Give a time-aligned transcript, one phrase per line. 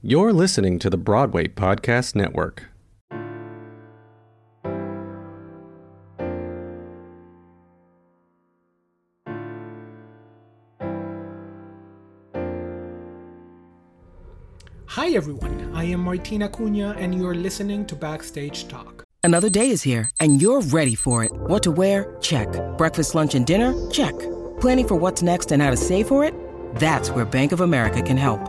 [0.00, 2.66] You're listening to the Broadway Podcast Network.
[14.86, 15.72] Hi, everyone.
[15.74, 19.02] I am Martina Cunha, and you're listening to Backstage Talk.
[19.24, 21.32] Another day is here, and you're ready for it.
[21.32, 22.16] What to wear?
[22.20, 22.46] Check.
[22.78, 23.74] Breakfast, lunch, and dinner?
[23.90, 24.16] Check.
[24.60, 26.34] Planning for what's next and how to save for it?
[26.76, 28.48] That's where Bank of America can help.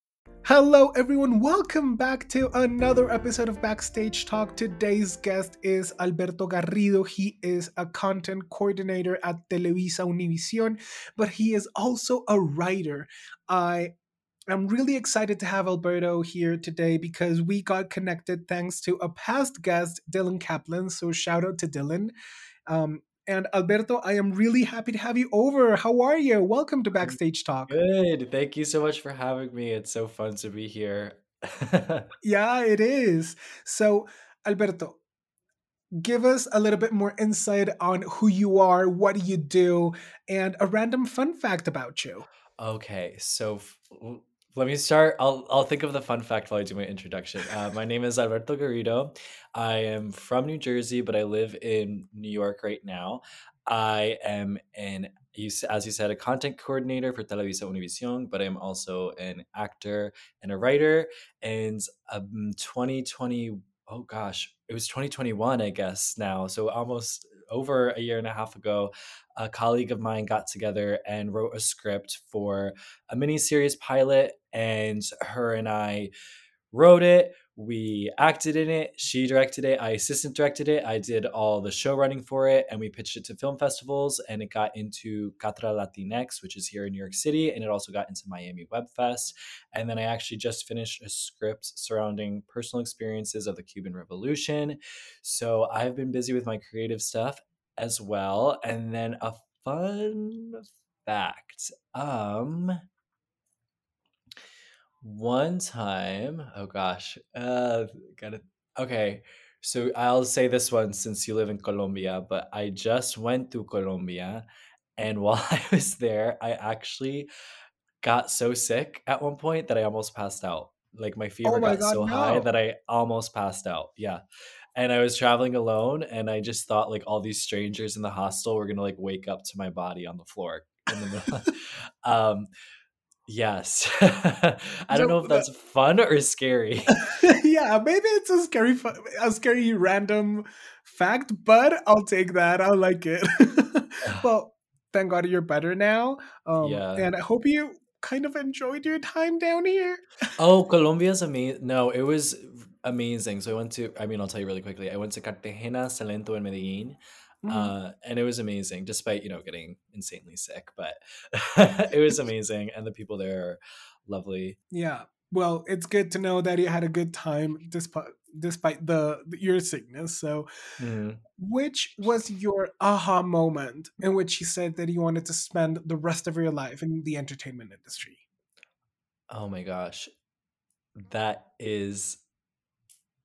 [0.43, 1.39] Hello, everyone.
[1.39, 4.57] Welcome back to another episode of Backstage Talk.
[4.57, 7.07] Today's guest is Alberto Garrido.
[7.07, 10.81] He is a content coordinator at Televisa Univision,
[11.15, 13.07] but he is also a writer.
[13.47, 13.89] I
[14.49, 19.09] am really excited to have Alberto here today because we got connected thanks to a
[19.09, 20.89] past guest, Dylan Kaplan.
[20.89, 22.09] So, shout out to Dylan.
[22.65, 23.01] Um,
[23.31, 25.77] and Alberto, I am really happy to have you over.
[25.77, 26.43] How are you?
[26.43, 27.69] Welcome to mm, Backstage Talk.
[27.69, 28.29] Good.
[28.29, 29.71] Thank you so much for having me.
[29.71, 31.13] It's so fun to be here.
[32.23, 33.37] yeah, it is.
[33.63, 34.07] So,
[34.45, 34.97] Alberto,
[36.01, 39.93] give us a little bit more insight on who you are, what you do,
[40.27, 42.25] and a random fun fact about you.
[42.59, 43.77] Okay, so f-
[44.55, 45.15] let me start.
[45.19, 47.41] I'll I'll think of the fun fact while I do my introduction.
[47.53, 49.17] Uh, my name is Alberto Garrido.
[49.53, 53.21] I am from New Jersey, but I live in New York right now.
[53.67, 55.09] I am an
[55.69, 60.11] as you said a content coordinator for Televisa Univision, but I'm also an actor
[60.41, 61.07] and a writer.
[61.41, 61.79] And
[62.11, 63.57] um, 2020,
[63.87, 66.47] oh gosh, it was 2021, I guess now.
[66.47, 68.91] So almost over a year and a half ago,
[69.37, 72.73] a colleague of mine got together and wrote a script for
[73.09, 76.09] a mini series pilot, and her and I
[76.71, 77.33] wrote it.
[77.63, 78.93] We acted in it.
[78.97, 79.79] She directed it.
[79.79, 80.83] I assistant directed it.
[80.83, 84.19] I did all the show running for it, and we pitched it to film festivals.
[84.27, 87.69] And it got into Catra Latinx, which is here in New York City, and it
[87.69, 89.35] also got into Miami Web Fest.
[89.75, 94.79] And then I actually just finished a script surrounding personal experiences of the Cuban Revolution.
[95.21, 97.39] So I've been busy with my creative stuff
[97.77, 98.59] as well.
[98.63, 99.33] And then a
[99.63, 100.53] fun
[101.05, 101.71] fact.
[101.93, 102.71] Um
[105.01, 107.85] one time, oh gosh, uh
[108.19, 108.43] got it.
[108.77, 109.23] Okay.
[109.61, 113.63] So I'll say this one since you live in Colombia, but I just went to
[113.63, 114.45] Colombia
[114.97, 117.29] and while I was there, I actually
[118.01, 120.71] got so sick at one point that I almost passed out.
[120.93, 123.91] Like my fever Oh my got God, so high that I almost passed out.
[123.97, 124.21] Yeah
[124.75, 128.09] and I was traveling alone, and I just thought like all these strangers in the
[128.09, 130.61] hostel were gonna like wake up to my body on the floor
[130.91, 131.41] in the middle.
[132.03, 132.47] um,
[133.27, 136.83] yes, I don't know if that, that's fun or scary.
[137.43, 138.77] yeah, maybe it's a scary,
[139.21, 140.45] a scary random
[140.83, 142.61] fact, but I'll take that.
[142.61, 143.25] I like it.
[144.23, 144.55] well,
[144.93, 146.17] thank God you're better now.
[146.45, 146.93] Um, yeah.
[146.93, 149.97] and I hope you kind of enjoyed your time down here.
[150.39, 151.65] Oh, Colombia's amazing.
[151.65, 152.35] No, it was
[152.83, 153.41] amazing.
[153.41, 153.93] So I went to.
[153.99, 154.91] I mean, I'll tell you really quickly.
[154.91, 156.97] I went to Cartagena, Salento, and Medellin.
[157.43, 157.71] Mhm.
[157.71, 160.69] Uh, and it was amazing, despite you know getting insanely sick.
[160.77, 160.95] But
[161.57, 163.59] it was amazing, and the people there are
[164.07, 164.59] lovely.
[164.69, 165.05] Yeah.
[165.31, 168.09] Well, it's good to know that you had a good time despite
[168.39, 170.17] despite the your sickness.
[170.17, 170.47] So,
[170.79, 171.21] Mhm.
[171.39, 175.97] which was your aha moment in which you said that you wanted to spend the
[175.97, 178.19] rest of your life in the entertainment industry?
[179.29, 180.09] Oh my gosh.
[181.11, 182.17] That is,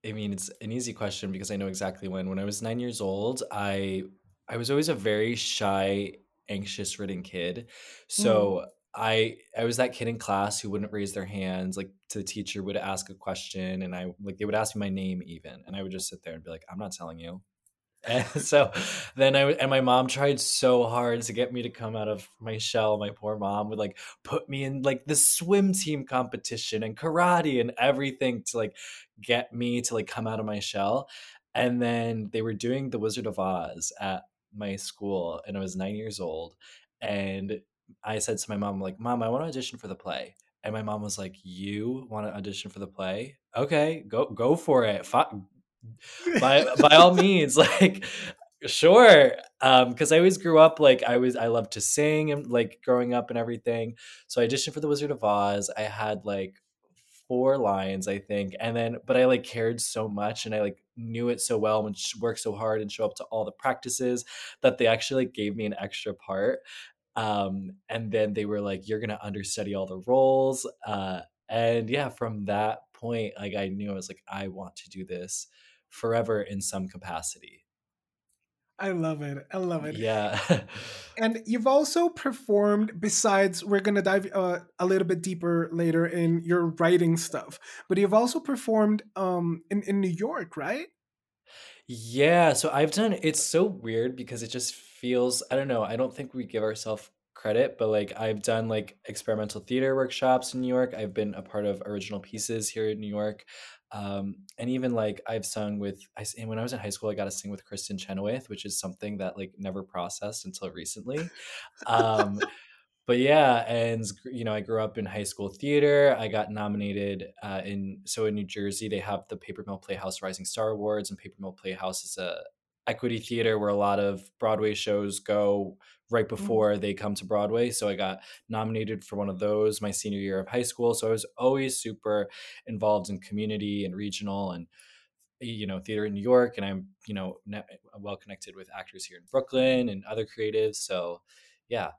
[0.06, 2.28] I mean, it's an easy question because I know exactly when.
[2.28, 4.04] When I was nine years old, I
[4.48, 6.14] I was always a very shy,
[6.48, 7.68] anxious ridden kid.
[8.08, 8.66] So mm.
[8.94, 12.24] I I was that kid in class who wouldn't raise their hands, like to the
[12.24, 15.62] teacher would ask a question and I like they would ask me my name even,
[15.66, 17.42] and I would just sit there and be like, I'm not telling you.
[18.06, 18.72] And so
[19.16, 22.28] then I and my mom tried so hard to get me to come out of
[22.40, 22.98] my shell.
[22.98, 27.60] My poor mom would like put me in like the swim team competition and karate
[27.60, 28.76] and everything to like
[29.20, 31.08] get me to like come out of my shell.
[31.54, 34.24] And then they were doing the Wizard of Oz at
[34.54, 36.54] my school and I was 9 years old
[37.00, 37.60] and
[38.02, 40.36] I said to my mom, like, Mom, I want to audition for the play.
[40.64, 43.36] And my mom was like, "You want to audition for the play?
[43.56, 45.06] Okay, go go for it.
[46.40, 48.04] By by all means, like
[48.64, 52.46] sure um because i always grew up like i was i loved to sing and
[52.46, 53.94] like growing up and everything.
[54.26, 55.70] So i auditioned for the wizard of oz.
[55.76, 56.56] I had like
[57.28, 60.80] four lines i think and then but i like cared so much and i like
[60.96, 64.24] knew it so well and worked so hard and show up to all the practices
[64.62, 66.60] that they actually like, gave me an extra part.
[67.16, 72.10] Um, and then they were like, "You're gonna understudy all the roles." Uh, and yeah,
[72.10, 75.46] from that point, like I knew I was like, I want to do this
[75.96, 77.64] forever in some capacity.
[78.78, 79.46] I love it.
[79.50, 79.96] I love it.
[79.96, 80.38] Yeah.
[81.18, 86.06] and you've also performed, besides, we're going to dive uh, a little bit deeper later
[86.06, 87.58] in your writing stuff,
[87.88, 90.88] but you've also performed um, in, in New York, right?
[91.88, 92.52] Yeah.
[92.52, 96.14] So I've done, it's so weird because it just feels I don't know, I don't
[96.14, 100.68] think we give ourselves credit, but like I've done like experimental theater workshops in New
[100.68, 100.94] York.
[100.94, 103.44] I've been a part of original pieces here in New York.
[103.92, 107.10] Um, and even like I've sung with I and when I was in high school,
[107.10, 110.70] I got to sing with Kristin Chenoweth, which is something that like never processed until
[110.70, 111.30] recently.
[111.86, 112.40] Um,
[113.06, 116.16] but yeah, and you know, I grew up in high school theater.
[116.18, 120.22] I got nominated uh, in so in New Jersey they have the Paper Mill Playhouse
[120.22, 122.40] Rising Star Awards, and Paper Mill Playhouse is a
[122.88, 125.76] equity theater where a lot of Broadway shows go
[126.10, 126.28] right mm.
[126.28, 126.80] before mm-hmm.
[126.80, 127.70] they come to Broadway.
[127.70, 130.94] So I got nominated for one of those my senior year of high school.
[130.94, 132.28] So I was always super
[132.66, 134.66] involved in community and regional and
[135.40, 137.40] you know theater in New York and I'm you know
[137.98, 140.76] well connected with actors here in Brooklyn and other creatives.
[140.76, 141.20] So
[141.68, 141.90] yeah.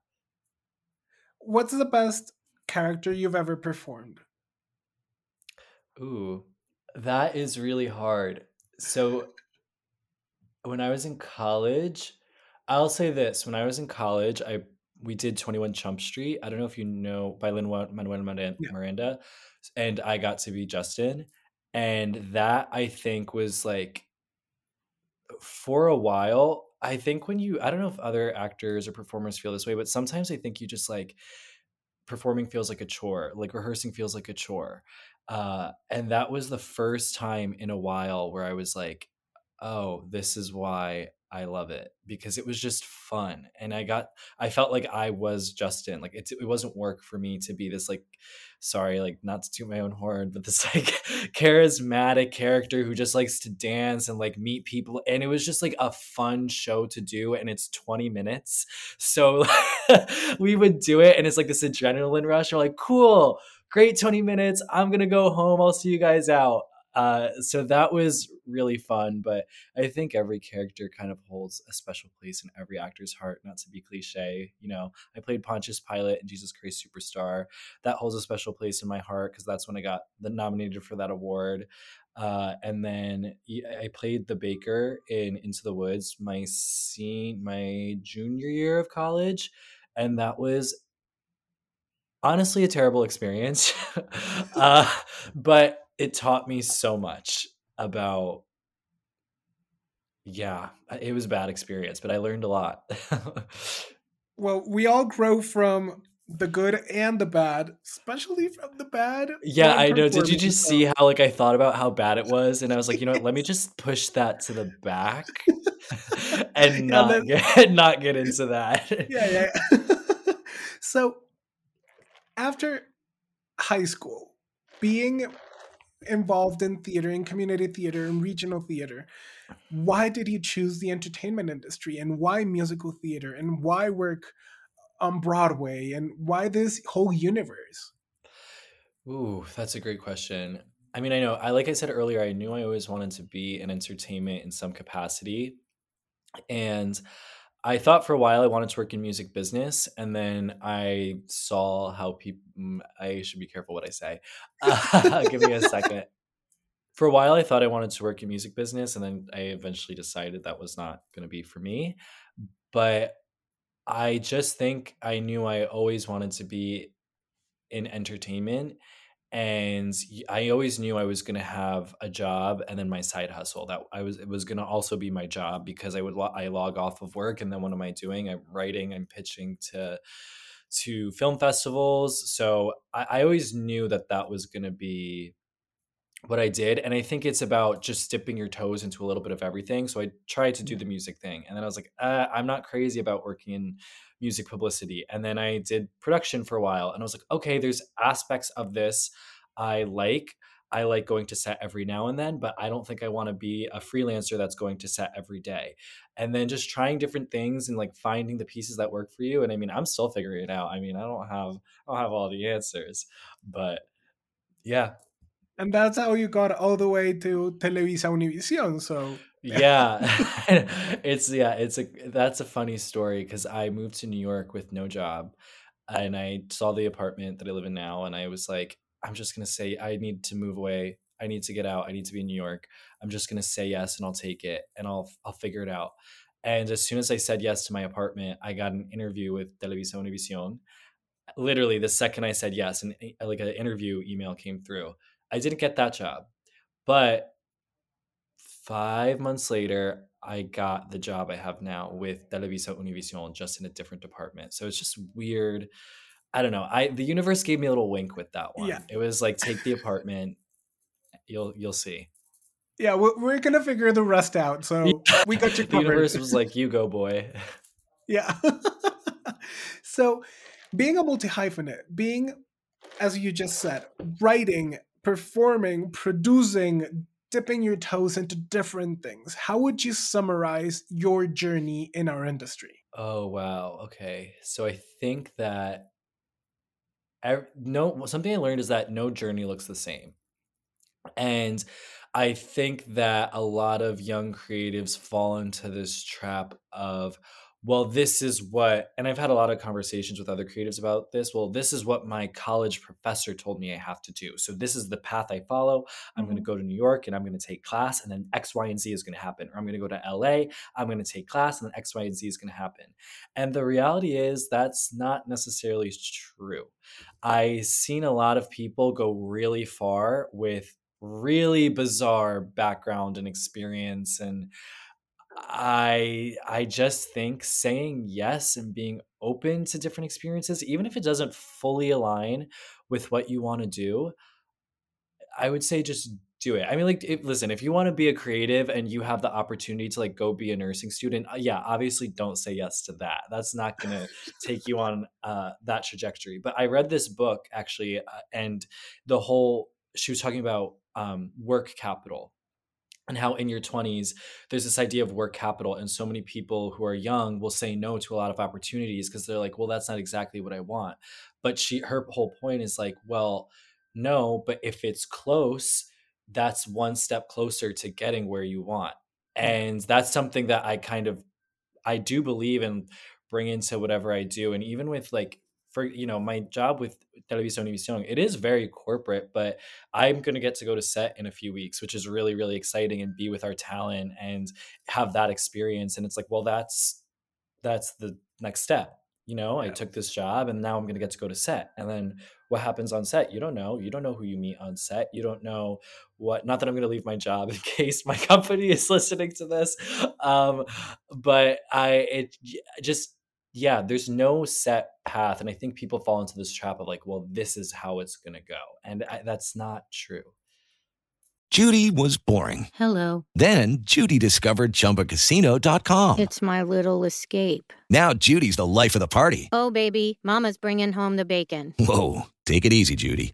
[1.40, 2.34] What's the best
[2.68, 4.20] character you've ever performed?
[6.00, 6.46] Ooh,
[6.96, 8.46] that is really hard.
[8.80, 9.30] So
[10.64, 12.14] when I was in college,
[12.68, 14.62] I'll say this: when I was in college, I
[15.02, 16.40] we did Twenty One Chump Street.
[16.44, 19.84] I don't know if you know by Lin Manuel Miranda, yeah.
[19.84, 21.26] and I got to be Justin,
[21.74, 24.06] and that I think was like
[25.40, 26.66] for a while.
[26.82, 29.74] I think when you, I don't know if other actors or performers feel this way,
[29.74, 31.16] but sometimes I think you just like
[32.06, 34.84] performing feels like a chore, like rehearsing feels like a chore.
[35.28, 39.10] Uh, and that was the first time in a while where I was like,
[39.60, 43.48] oh, this is why I love it because it was just fun.
[43.60, 44.10] And I got,
[44.40, 46.00] I felt like I was Justin.
[46.00, 48.04] Like it, it wasn't work for me to be this, like,
[48.60, 50.86] sorry, like not to toot my own horn, but this like
[51.34, 55.02] charismatic character who just likes to dance and like meet people.
[55.06, 57.34] And it was just like a fun show to do.
[57.34, 58.66] And it's 20 minutes.
[58.98, 59.46] So
[60.40, 61.18] we would do it.
[61.18, 62.54] And it's like this adrenaline rush.
[62.54, 63.40] We're like, cool,
[63.70, 64.64] great 20 minutes.
[64.70, 65.60] I'm going to go home.
[65.60, 66.64] I'll see you guys out.
[66.98, 69.22] Uh, so that was really fun.
[69.24, 69.46] But
[69.78, 73.40] I think every character kind of holds a special place in every actor's heart.
[73.44, 77.46] Not to be cliche, you know, I played Pontius Pilate in Jesus Christ Superstar.
[77.84, 80.84] That holds a special place in my heart because that's when I got the nominated
[80.84, 81.68] for that award.
[82.16, 88.48] Uh, and then I played the baker in Into the Woods my scene my junior
[88.48, 89.52] year of college,
[89.96, 90.82] and that was
[92.24, 93.72] honestly a terrible experience.
[94.56, 94.92] uh,
[95.36, 97.48] but it taught me so much
[97.78, 98.44] about
[100.26, 102.84] yeah it was a bad experience but i learned a lot.
[104.40, 109.74] Well we all grow from the good and the bad especially from the bad yeah
[109.74, 110.08] i know.
[110.10, 112.76] Did you just see how like i thought about how bad it was and i
[112.76, 113.24] was like you know what?
[113.24, 115.26] Let me just push that to the back
[116.56, 118.92] and not then, get, not get into that.
[119.10, 120.34] Yeah yeah.
[120.82, 121.18] So
[122.36, 122.84] after
[123.60, 124.34] high school
[124.80, 125.26] being
[126.06, 129.08] involved in theater, in community theater, and regional theater.
[129.72, 134.34] Why did you choose the entertainment industry and why musical theater and why work
[135.00, 137.94] on Broadway and why this whole universe?
[139.08, 140.62] Ooh, that's a great question.
[140.94, 143.24] I mean, I know, I like I said earlier, I knew I always wanted to
[143.24, 145.56] be in entertainment in some capacity.
[146.50, 147.00] And
[147.68, 151.18] I thought for a while I wanted to work in music business, and then I
[151.26, 152.42] saw how people.
[152.58, 154.22] Mm, I should be careful what I say.
[154.62, 156.06] Uh, give me a second.
[156.94, 159.40] For a while, I thought I wanted to work in music business, and then I
[159.58, 161.98] eventually decided that was not going to be for me.
[162.72, 163.16] But
[163.86, 166.94] I just think I knew I always wanted to be
[167.70, 168.78] in entertainment,
[169.32, 169.94] and
[170.30, 173.66] I always knew I was going to have a job and then my side hustle
[173.68, 176.34] that I was it was going to also be my job because I would lo-
[176.34, 178.30] I log off of work and then what am I doing?
[178.30, 180.00] I'm writing, I'm pitching to
[180.70, 182.32] to film festivals.
[182.32, 185.34] So I, I always knew that that was going to be
[186.28, 186.80] what I did.
[186.80, 189.88] And I think it's about just dipping your toes into a little bit of everything.
[189.88, 191.44] So I tried to do the music thing.
[191.48, 193.78] And then I was like, uh, I'm not crazy about working in
[194.20, 195.06] music publicity.
[195.10, 196.92] And then I did production for a while.
[196.92, 199.12] And I was like, okay, there's aspects of this
[199.56, 200.36] I like.
[200.70, 203.28] I like going to set every now and then, but I don't think I want
[203.28, 205.76] to be a freelancer that's going to set every day.
[206.18, 209.44] And then just trying different things and like finding the pieces that work for you.
[209.44, 210.70] And I mean, I'm still figuring it out.
[210.70, 211.56] I mean, I don't have
[211.88, 213.08] I don't have all the answers,
[213.48, 213.84] but
[214.66, 214.96] yeah.
[215.58, 218.82] And that's how you got all the way to Televisa Univision.
[218.82, 219.98] So yeah,
[221.04, 224.72] it's yeah, it's a that's a funny story because I moved to New York with
[224.72, 225.34] no job,
[225.90, 229.14] and I saw the apartment that I live in now, and I was like, I'm
[229.14, 231.00] just gonna say I need to move away.
[231.20, 231.88] I need to get out.
[231.88, 232.68] I need to be in New York.
[233.02, 235.92] I'm just gonna say yes and I'll take it and I'll I'll figure it out.
[236.44, 239.58] And as soon as I said yes to my apartment, I got an interview with
[239.60, 240.60] Televisa Univision.
[241.36, 244.94] Literally the second I said yes, and like an interview email came through.
[245.32, 246.26] I didn't get that job,
[246.86, 247.34] but
[248.38, 253.66] five months later, I got the job I have now with Televisa Univision, just in
[253.66, 254.54] a different department.
[254.54, 255.68] So it's just weird
[256.34, 256.68] I don't know.
[256.70, 258.70] I the universe gave me a little wink with that one.
[258.70, 258.80] Yeah.
[258.90, 260.38] It was like take the apartment.
[261.26, 262.10] You'll you'll see.
[262.78, 264.64] Yeah, we're, we're gonna figure the rest out.
[264.64, 267.32] So we got you the universe was like, "You go, boy."
[268.08, 268.36] Yeah.
[269.84, 270.24] so,
[270.76, 272.34] being a multi hyphenate, being,
[273.00, 273.86] as you just said,
[274.22, 279.34] writing, performing, producing, dipping your toes into different things.
[279.34, 282.86] How would you summarize your journey in our industry?
[282.94, 283.80] Oh wow.
[283.84, 284.36] Okay.
[284.42, 285.92] So I think that
[287.24, 290.14] I, no something I learned is that no journey looks the same.
[291.16, 291.64] And
[292.14, 297.20] I think that a lot of young creatives fall into this trap of
[297.64, 301.12] well, this is what, and I've had a lot of conversations with other creatives about
[301.12, 301.34] this.
[301.34, 304.38] Well, this is what my college professor told me I have to do.
[304.38, 305.86] So this is the path I follow.
[306.16, 306.32] I'm mm-hmm.
[306.32, 308.54] going to go to New York and I'm going to take class, and then X,
[308.54, 309.50] Y, and Z is going to happen.
[309.50, 311.96] Or I'm going to go to LA, I'm going to take class, and then X,
[311.96, 312.86] Y, and Z is going to happen.
[313.36, 315.92] And the reality is that's not necessarily
[316.38, 316.66] true.
[317.24, 324.20] I've seen a lot of people go really far with really bizarre background and experience
[324.20, 324.52] and
[325.38, 331.04] I I just think saying yes and being open to different experiences, even if it
[331.04, 332.48] doesn't fully align
[332.90, 334.12] with what you want to do,
[335.38, 336.66] I would say just do it.
[336.70, 339.22] I mean, like, if, listen, if you want to be a creative and you have
[339.22, 342.82] the opportunity to like go be a nursing student, uh, yeah, obviously don't say yes
[342.84, 343.22] to that.
[343.30, 344.08] That's not going to
[344.46, 346.40] take you on uh, that trajectory.
[346.44, 348.02] But I read this book actually, uh,
[348.34, 348.66] and
[349.06, 352.34] the whole she was talking about um, work capital
[353.08, 354.16] and how in your 20s
[354.50, 357.76] there's this idea of work capital and so many people who are young will say
[357.76, 360.60] no to a lot of opportunities because they're like well that's not exactly what i
[360.60, 360.98] want.
[361.44, 363.50] But she her whole point is like well
[363.96, 365.86] no but if it's close
[366.30, 368.94] that's one step closer to getting where you want.
[369.36, 371.24] And that's something that i kind of
[371.86, 372.90] i do believe and
[373.30, 375.40] bring into whatever i do and even with like
[375.78, 376.98] for you know my job with
[377.30, 379.60] Televisa Univision, it is very corporate, but
[379.94, 382.34] I'm going to get to go to set in a few weeks, which is really
[382.34, 384.52] really exciting, and be with our talent and
[384.88, 385.96] have that experience.
[385.96, 387.04] And it's like, well, that's
[387.62, 388.98] that's the next step.
[389.28, 389.70] You know, yeah.
[389.70, 391.70] I took this job, and now I'm going to get to go to set.
[391.78, 392.16] And then
[392.50, 393.32] what happens on set?
[393.32, 393.78] You don't know.
[393.78, 395.10] You don't know who you meet on set.
[395.14, 395.78] You don't know
[396.18, 396.44] what.
[396.44, 399.46] Not that I'm going to leave my job in case my company is listening to
[399.46, 399.76] this,
[400.22, 400.64] um,
[401.12, 402.38] but I it
[402.82, 403.17] just
[403.58, 405.42] yeah, there's no set path.
[405.42, 408.16] And I think people fall into this trap of like, well, this is how it's
[408.18, 408.60] going to go.
[408.84, 410.24] And I, that's not true.
[411.50, 412.68] Judy was boring.
[412.74, 413.26] Hello.
[413.34, 416.20] Then Judy discovered chumbacasino.com.
[416.20, 417.74] It's my little escape.
[417.90, 419.50] Now Judy's the life of the party.
[419.52, 421.74] Oh, baby, Mama's bringing home the bacon.
[421.80, 422.24] Whoa.
[422.46, 423.34] Take it easy, Judy.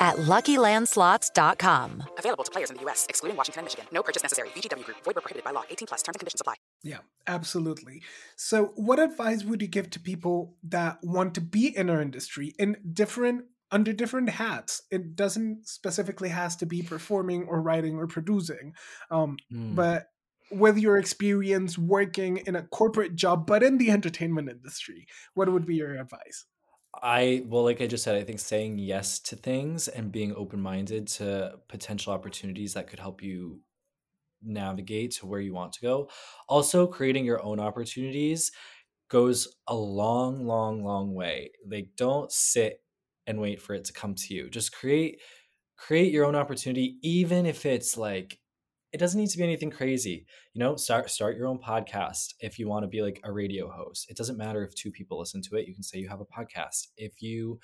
[0.00, 2.02] at LuckyLandSlots.com.
[2.18, 3.86] Available to players in the U.S., excluding Washington and Michigan.
[3.92, 4.48] No purchase necessary.
[4.48, 4.96] VGW Group.
[5.04, 5.62] Void were prohibited by law.
[5.70, 6.02] 18 plus.
[6.02, 6.54] Terms and conditions apply.
[6.82, 8.02] Yeah, absolutely.
[8.36, 12.54] So what advice would you give to people that want to be in our industry
[12.58, 18.08] in different under different hats it doesn't specifically has to be performing or writing or
[18.08, 18.72] producing
[19.12, 19.76] um, mm.
[19.76, 20.08] but
[20.50, 25.66] with your experience working in a corporate job but in the entertainment industry, what would
[25.66, 26.46] be your advice?
[26.94, 30.60] I well, like I just said, I think saying yes to things and being open
[30.60, 33.60] minded to potential opportunities that could help you
[34.42, 36.10] navigate to where you want to go.
[36.48, 38.52] Also, creating your own opportunities
[39.08, 41.52] goes a long, long, long way.
[41.68, 42.84] Like, don't sit
[43.26, 44.50] and wait for it to come to you.
[44.50, 45.20] Just create
[45.78, 48.39] create your own opportunity, even if it's like
[48.92, 50.26] it doesn't need to be anything crazy.
[50.52, 53.70] You know start start your own podcast if you want to be like a radio
[53.70, 54.10] host.
[54.10, 56.24] It doesn't matter if two people listen to it you can say you have a
[56.24, 56.88] podcast.
[56.96, 57.60] If you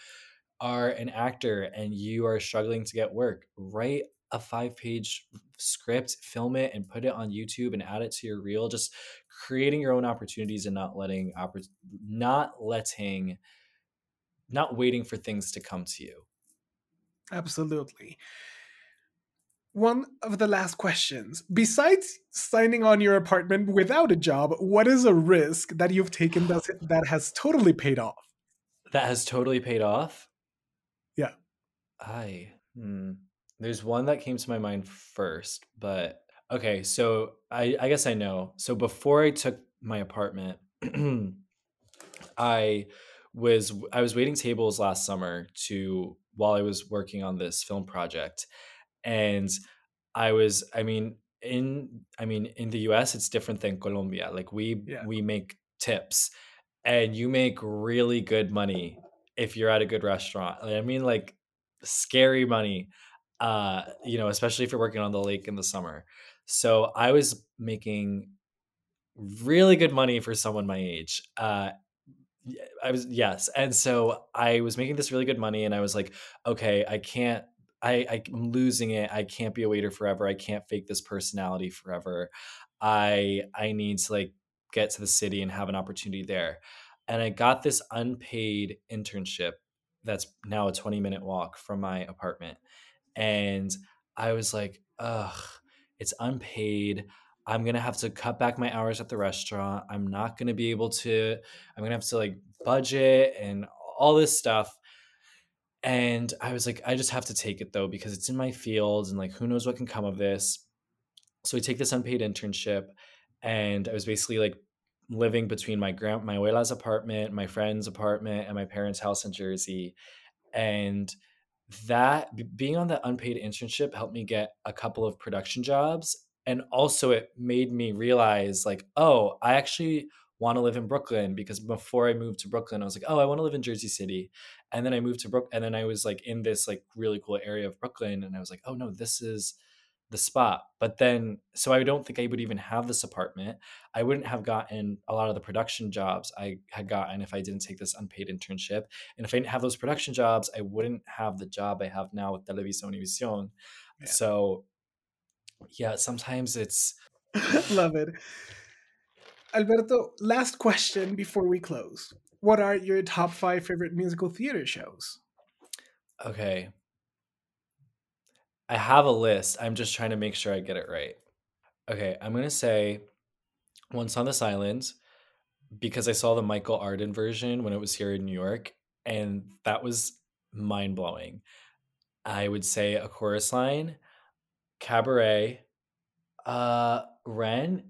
[0.61, 5.29] are an actor and you are struggling to get work write a five page
[5.59, 8.69] script film it and put it on youtube and add it to your reel.
[8.69, 8.95] Just
[9.29, 11.69] creating your own opportunities and not letting oppor-
[12.09, 13.39] not letting
[14.49, 16.23] not waiting for things to come to you.
[17.33, 18.17] Absolutely
[19.77, 21.43] one of the last questions.
[21.53, 26.47] Besides signing on your apartment without a job, what is a risk that you've taken
[26.47, 28.27] that, that has totally paid off?
[28.95, 30.29] That has totally paid off?
[31.15, 31.33] Yeah.
[32.01, 33.13] I hmm.
[33.61, 38.15] There's one that came to my mind first, but okay, so I, I guess I
[38.15, 38.53] know.
[38.57, 40.59] So before I took my apartment,
[42.39, 42.87] I
[43.35, 47.85] was I was waiting tables last summer to while I was working on this film
[47.85, 48.47] project
[49.07, 49.49] and
[50.15, 54.53] i was i mean in i mean in the us it's different than colombia like
[54.53, 55.03] we yeah.
[55.07, 56.31] we make tips
[56.85, 58.99] and you make really good money
[59.37, 61.35] if you're at a good restaurant i mean like
[61.85, 62.89] scary money
[63.41, 66.05] uh you know especially if you're working on the lake in the summer
[66.47, 68.29] so i was making
[69.43, 71.71] really good money for someone my age uh
[72.83, 75.95] I was yes, and so I was making this really good money, and I was
[75.95, 76.13] like,
[76.47, 77.45] okay, I can't
[77.87, 79.13] I, I'm losing it.
[79.13, 80.27] I can't be a waiter forever.
[80.27, 82.31] I can't fake this personality forever.
[82.81, 84.33] I I need to like
[84.73, 86.59] get to the city and have an opportunity there.
[87.09, 89.53] And I got this unpaid internship
[90.05, 92.59] that's now a 20 minute walk from my apartment.
[93.15, 93.75] And
[94.17, 95.41] I was like, ugh,
[95.99, 97.07] it's unpaid.
[97.47, 99.85] I'm gonna have to cut back my hours at the restaurant.
[99.89, 101.37] I'm not gonna be able to,
[101.77, 103.67] I'm gonna have to like budget and
[103.99, 104.77] all this stuff
[105.87, 108.51] and I was like, I just have to take it though because it's in my
[108.51, 110.67] field and like who knows what can come of this.
[111.45, 112.87] So I take this unpaid internship,
[113.41, 114.57] and I was basically like
[115.09, 119.33] living between my grand my abuela's apartment, my friend's apartment, and my parents' house in
[119.33, 119.95] Jersey,
[120.53, 121.15] and
[121.87, 126.63] that being on that unpaid internship helped me get a couple of production jobs and
[126.71, 130.07] also it made me realize like oh i actually
[130.39, 133.19] want to live in Brooklyn because before I moved to Brooklyn, I was like, oh,
[133.19, 134.31] I want to live in Jersey City.
[134.73, 137.21] And then I moved to Brook and then I was like in this like really
[137.25, 139.55] cool area of Brooklyn and I was like, oh no, this is
[140.11, 140.63] the spot.
[140.79, 143.59] But then so I don't think I would even have this apartment.
[143.95, 147.41] I wouldn't have gotten a lot of the production jobs I had gotten if I
[147.41, 148.85] didn't take this unpaid internship.
[149.17, 152.13] And if I didn't have those production jobs, I wouldn't have the job I have
[152.13, 153.51] now with Televisa Univision.
[154.01, 154.07] Yeah.
[154.07, 154.65] So
[155.71, 156.95] yeah, sometimes it's
[157.71, 158.09] love it.
[159.55, 162.13] Alberto, last question before we close.
[162.47, 165.19] What are your top five favorite musical theater shows?
[166.25, 166.69] Okay.
[168.69, 169.57] I have a list.
[169.61, 171.17] I'm just trying to make sure I get it right.
[171.91, 173.01] Okay, I'm going to say
[173.93, 174.93] Once on This Island
[175.77, 178.73] because I saw the Michael Arden version when it was here in New York,
[179.05, 180.13] and that was
[180.53, 181.41] mind blowing.
[182.25, 183.97] I would say a chorus line,
[184.79, 185.63] Cabaret,
[186.45, 187.87] uh, Rent,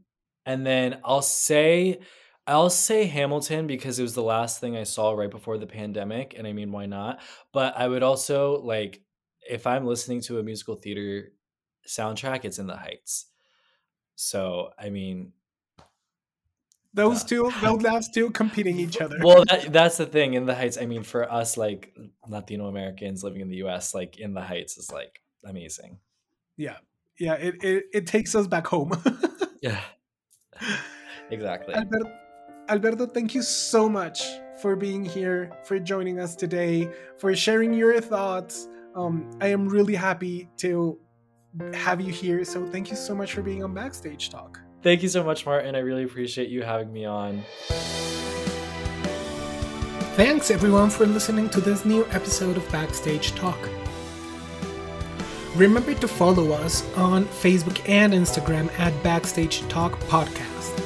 [0.46, 2.00] and then I'll say
[2.46, 6.35] I'll say Hamilton because it was the last thing I saw right before the pandemic
[6.37, 7.20] and I mean why not?
[7.52, 9.02] But I would also like
[9.48, 11.32] if I'm listening to a musical theater
[11.87, 13.26] soundtrack it's in the Heights.
[14.14, 15.32] So, I mean
[16.94, 19.18] those uh, two those last two competing each other.
[19.22, 20.78] Well, that, that's the thing in the Heights.
[20.78, 21.94] I mean, for us like
[22.26, 25.98] Latino Americans living in the US, like in the Heights is like amazing.
[26.56, 26.76] Yeah.
[27.18, 28.92] Yeah, it it, it takes us back home.
[29.62, 29.80] yeah.
[31.30, 31.74] exactly.
[32.68, 34.22] Alberto, thank you so much
[34.61, 38.68] for being here, for joining us today, for sharing your thoughts.
[38.96, 40.98] Um, I am really happy to
[41.74, 42.44] have you here.
[42.44, 44.61] So thank you so much for being on Backstage Talk.
[44.83, 45.74] Thank you so much, Martin.
[45.74, 47.42] I really appreciate you having me on.
[50.16, 53.59] Thanks everyone for listening to this new episode of Backstage Talk.
[55.55, 60.86] Remember to follow us on Facebook and Instagram at Backstage Talk Podcast.